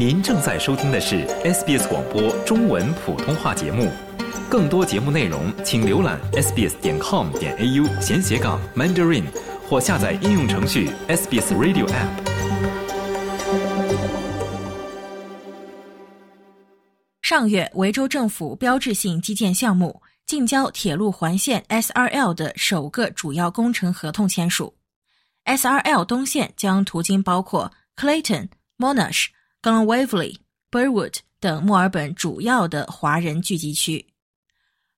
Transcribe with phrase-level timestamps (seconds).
[0.00, 3.92] 您正在收听的是 SBS 广播中文普通话节目，
[4.48, 9.24] 更多节目内容请浏览 sbs 点 com 点 au 闲斜杠 mandarin
[9.68, 12.08] 或下载应用程序 SBS Radio App。
[17.20, 24.74] 上月，维州政府标志性基建项目近郊铁路环线 SRL 的首个主要工程合同签署。
[25.44, 29.26] SRL 东线将途经包括 Clayton、Monash、
[29.62, 30.38] g l e n w a v e l y
[30.70, 34.06] Burwood 等墨尔本主要的华人聚集区。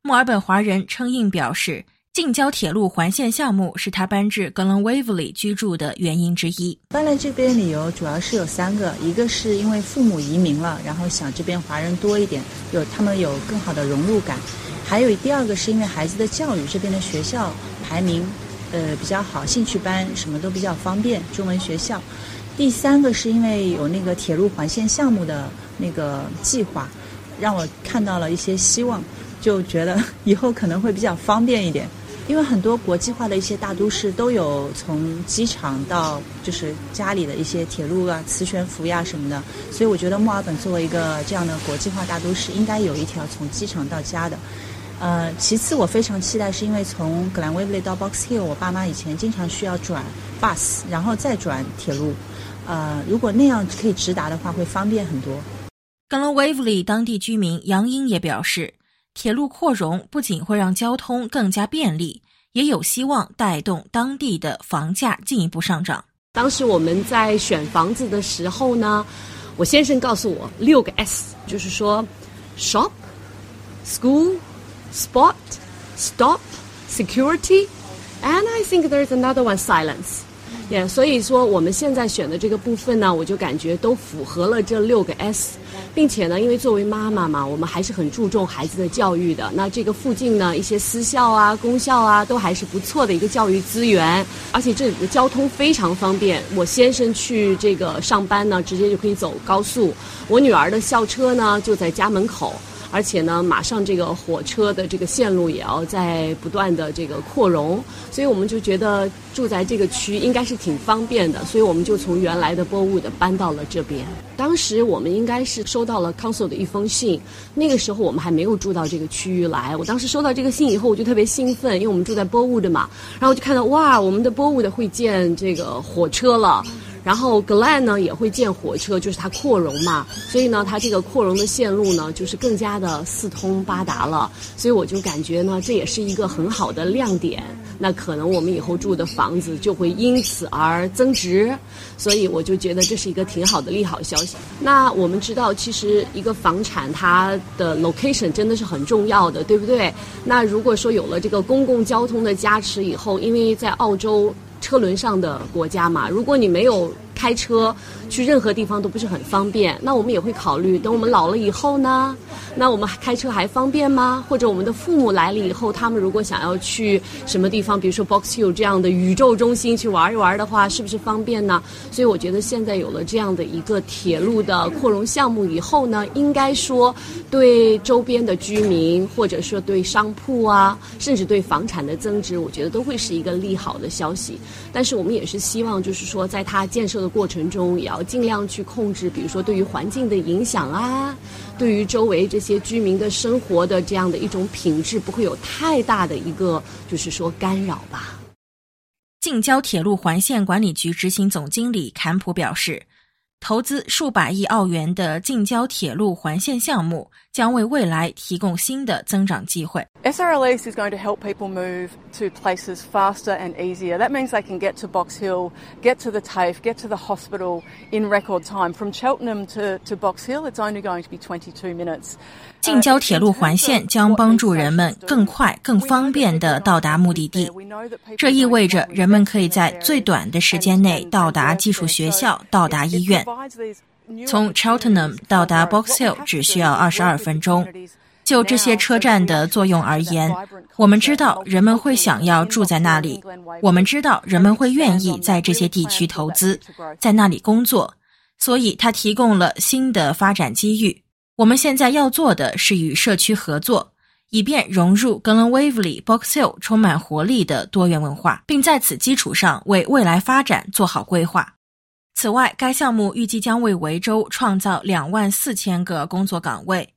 [0.02, 1.84] 墨尔本华人称应表示。
[2.12, 6.78] 近郊铁路环线项目是他搬至 g l e n w a v e l y 居住的原因之一。
[6.90, 14.36] 搬来这边理由主要是有三个，一个是因为父母移民了，然后想这边华人多一点，有他们有更好的融入感；
[14.86, 17.50] 还有第二个是因为孩子的教育，这边的学校
[17.82, 18.22] 排名
[18.72, 21.98] 呃比较好，兴趣班什么都比较方便，中文学校；
[22.56, 26.88] 第三个是因为有那个铁路环线项目的那个计划，
[27.40, 29.02] 让我看到了一些希望，
[29.40, 31.88] 就觉得以后可能会比较方便一点。
[32.28, 39.42] 因为很多国际化的一些大都市都有从机场到就是家里的一些铁路啊、磁悬浮呀什么的，
[39.72, 44.38] 所以我觉得墨尔本作为一个这样的国际化大都市，应该有一条从机场到家的。
[45.02, 50.04] 呃，其次我非常期待，是因为从格兰威利到 Box Hill，我爸妈以前经常需要转
[50.40, 52.14] bus，然后再转铁路。
[52.68, 55.36] 呃，如果那样可以直达的话，会方便很多。
[56.08, 58.72] 格兰威利当地居民杨英也表示。
[59.14, 66.02] 铁路扩容不仅会让交通更加便利，也有希望带动当地的房价进一步上涨。
[66.32, 69.04] 当时我们在选房子的时候呢，
[69.58, 72.02] 我先生告诉我六个 S，就是说
[72.56, 72.90] ：shop、
[73.84, 74.34] school、
[74.92, 75.34] spot、
[75.96, 76.40] stop、
[76.90, 77.66] security，and
[78.22, 80.20] I think there's another one silence。
[80.70, 85.58] Yeah，所以说我们现在选的这个部分呢，我就感觉都符合了这六个 S。
[85.94, 89.52] 并且呢，因为作为妈妈嘛，我们还是很注重孩子的教育的。
[89.54, 94.24] 那这个附近呢，一些私校啊、公校啊，都还是不错的一个教育资源。
[94.52, 99.92] 而且这里的交通非常方便，我先生去这个上班呢，直接就可以走高速。
[100.28, 102.54] 我女儿的校车呢，就在家门口。
[102.92, 107.82] 而且呢，马上这个火车的这个线路也要在不断的这个扩容，
[108.12, 114.06] 所以我们就觉得住在这个区应该是挺方便的，所以我们就从原来的波物的搬到了这边。
[114.36, 117.18] 当时我们应该是收到了 Council 的一封信，
[117.54, 119.74] 那个时候我们还没有住到这个区域来。
[119.76, 126.62] 我当时收到这个信以后，我就特别兴奋，因为我们住在波物的嘛，然后就看到哇，我们的波物的会建这个火车了。
[127.04, 134.30] 然后 Glen 呢也会建火车，就是它扩容嘛，所以呢，它这个扩容的线路呢，就是更加的四通八达了。
[134.56, 137.42] 所以我就感觉呢，这也是一个很好的亮点。
[137.78, 141.52] 那可能我们以后住的房子就会因此而增值。
[141.98, 144.36] 所以我就觉得这是一个挺好的利好消息。
[144.60, 149.92] 那我们知道，其实一个房产它的 location 真的是很重要的，对不对？
[150.24, 154.32] 那如果说有了这个公共交通的加持以后，因为在澳洲。
[154.62, 156.90] 车轮上的国家嘛，如果你没有。
[157.22, 157.72] 开车
[158.10, 162.16] 去任何地方都不是很方便，那我们也会考虑，等我们老了以后呢，
[162.56, 164.24] 那我们开车还方便吗？
[164.28, 171.62] 或者我们的父母来了以后，他们如果想要去什么地方，比如说 Box Hill 这样的宇宙中心去玩一玩的话，是不是方便呢？
[171.92, 176.92] 所以我觉得现在有了这样的一个铁路的扩容项目以后呢，应该说
[177.30, 184.40] 对周边的居民，或者说对商铺啊，甚至对房产的增值，我觉得都会是一个利好的消息。
[184.72, 187.11] 但是我们也是希望，就是说在它建设的。
[187.12, 191.16] 过程中也要尽量去控制，比如说对于环境的影响啊，
[191.58, 198.18] 对于周围这些居民的生活的这样的一种品质，不会有太大的一个就是说干扰吧。
[199.20, 202.82] 近郊铁路环线管理局执行总经理坎普表示。
[203.41, 209.87] 投资数百亿澳元的近郊铁路环线项目将为未来提供新的增长机会。
[210.03, 213.97] SRLS is going to help people move to places faster and easier.
[213.97, 215.51] That means they can get to Box Hill,
[215.81, 218.73] get to the TAFE, get to the hospital in record time.
[218.73, 222.17] From Cheltenham to, to Box Hill, it's only going to be 22 minutes.
[222.62, 227.50] 近郊铁路环线将帮助人们更快、更方便地到达目的地。
[228.16, 233.26] 这意味着人们可以在最短的时间内到达技术学校、到达医院。
[234.26, 237.66] 从 Cheltenham 到达 Box Hill 只需要二十二分钟。
[238.24, 240.32] 就这些车站的作用而言，
[240.76, 243.20] 我们知道人们会想要住在那里。
[243.60, 246.58] 我们知道人们会愿意在这些地区投资，
[247.00, 247.92] 在那里工作。
[248.38, 251.01] 所以，它提供了新的发展机遇。
[251.42, 253.92] 我们现在要做的是与社区合作，
[254.30, 261.52] 以便融入 Glenwaverly Box Hill 充满活力的多元文化，并在此基础上为未来发展做好规划。
[262.14, 266.88] 此外，该项目预计将为维州创造两万四千个工作岗位，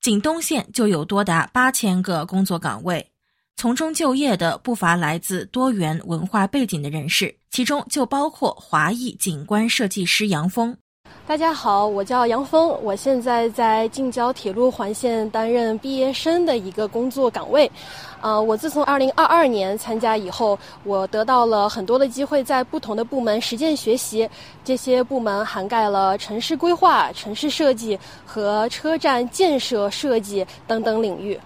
[0.00, 3.06] 仅东县就有多达八千个工作岗位。
[3.58, 10.74] 从中就业的不乏来自多元文化背景的人士，其中就包括华裔景观设计师杨峰。
[11.26, 17.70] 大家好，我叫杨峰，我现在在近郊铁路环线担任毕业生的一个工作岗位。
[18.20, 24.28] 呃，我自从二零二二年参加以后，我得到了很多的机会，在不同的部门实践学习。
[24.64, 31.38] 这些部门涵盖了城市规划、城市设计和车站建设设计等等领域。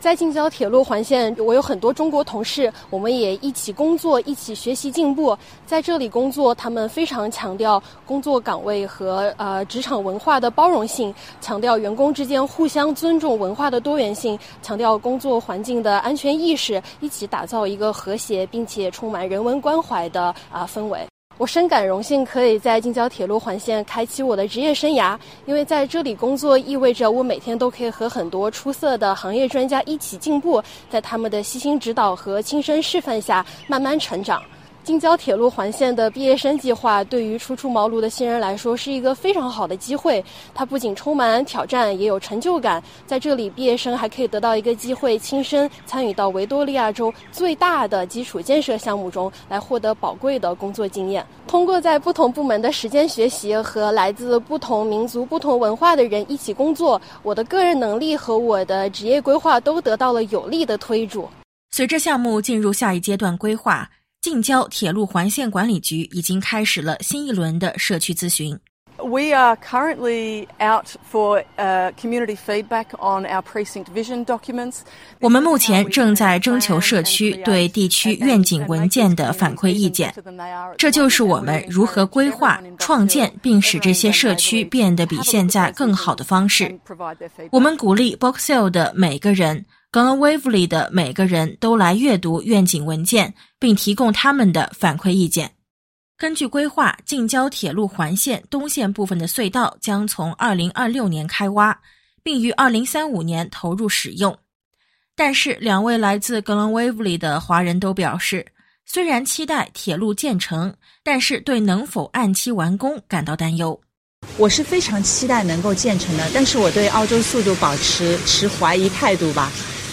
[0.00, 5.36] 在近郊铁路环线，我有很多中国同事，我们也一起工作，一起学习进步。
[5.66, 21.09] 在这里工作，他们非常强调工作岗位和呃职场文化的包容性，强调员工之间互相尊重文化的多元性，强调工作环境的安全意识，一起打造一个和谐并且充满人文关怀的啊氛围。
[21.40, 25.18] 我深感荣幸，可以在京郊铁路环线开启我的职业生涯。
[25.46, 34.42] 因为在这里工作，意味着我每天都可以和很多出色的行业专家一起进步，在他们的悉心指导和亲身示范下，慢慢成长。
[34.82, 40.24] 京郊铁路环线的毕业生计划对于初出茅庐的新人来说是一个非常好的机会。
[40.54, 42.82] 它不仅充满挑战，也有成就感。
[43.06, 51.24] 在这里，毕业生还可以得到一个机会，亲身参与到维多利亚州最大的基础建设项目中，来获得宝贵的工作经验。
[51.46, 61.28] 通过在不同部门的时间学习和来自不同民族、不同文化的人一起工作，我的个人能力和我的职业规划都得到了有力的推助。
[61.70, 63.88] 随着项目进入下一阶段规划。
[64.22, 68.58] 近郊铁路环线管理局已经开始了新一轮的社区咨询。
[68.98, 71.42] We are currently out for
[71.96, 74.80] community feedback on our precinct vision documents.
[75.20, 80.12] 我们目前正在征求社区对地区愿景文件的反馈意见，
[80.76, 86.78] 这就是我们如何规划、创建并使这些社区变得比现在更好的方式。
[87.50, 89.64] 我们鼓励 Box Hill 的每个人。
[89.92, 95.50] G l e n w a v e l y 的每个人都来阅读愿景文件，并提供他们的反馈意见。
[96.16, 101.76] 根据规划，近郊铁路环线东线部分的隧道将从2026年开挖，
[102.22, 104.38] 并于2035年投入使用。
[105.16, 108.46] 但是，两位来自 g l e n Waverly 的华人都表示，
[108.86, 110.72] 虽然期待铁路建成，
[111.02, 113.80] 但是对能否按期完工感到担忧。
[114.36, 119.50] 我是非常期待能够建成的，但是我对澳洲速度保持持怀疑态度吧。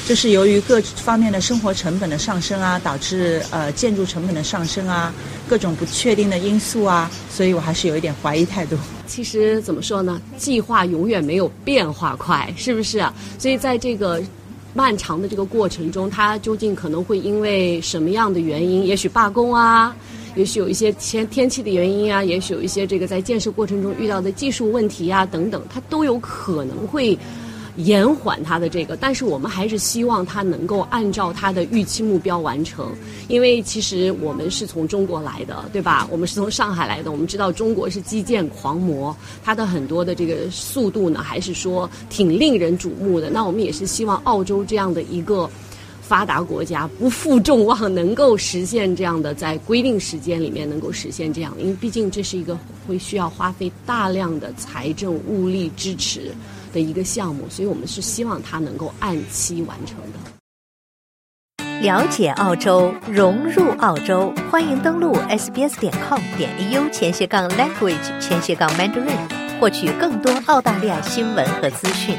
[0.07, 5.13] 就是由于各方面的生活成本的上升啊，导致呃建筑成本的上升啊，
[5.49, 8.77] 各种不确定的因素啊，所以我还是有一点怀疑态度。
[9.05, 13.05] 其实怎么说呢，计划永远没有变化快，是不是？
[13.37, 14.23] 所以在这个
[14.73, 18.85] 漫长的这个过程中，它究竟可能会因为什么样的原因？
[18.85, 19.93] 也许罢工啊，
[20.37, 27.19] 也许有一些天天气的原因啊，也许有一些这个在建设过程中遇到的技术问题啊等等，它都有可能会。
[27.77, 32.91] 延缓它的这个，但是我们还是希望它能够按照它的预期目标完成，
[33.27, 36.07] 因为其实我们是从中国来的，对吧？
[36.11, 43.29] 我们是从上海来的，我们知道中国是基建狂魔，它的很多的这个速度呢，还是说挺令人瞩目的。
[43.29, 45.47] 那我们也是希望澳洲这样的一个
[46.01, 52.57] 发达国家不负众望，能够实现这样的在规定时间里面能够实现这样，因为毕竟这是一个
[52.87, 56.31] 会需要花费大量的财政物力支持。
[56.77, 61.63] 的一个项目，所以我们是希望它能够按期完成的。
[61.81, 69.17] 了解澳洲，融入澳洲，欢迎登录 sbs 点 com 点 au 前斜杠 language 前斜杠 mandarin，
[69.59, 72.15] 获取更多澳大利亚新闻和资讯。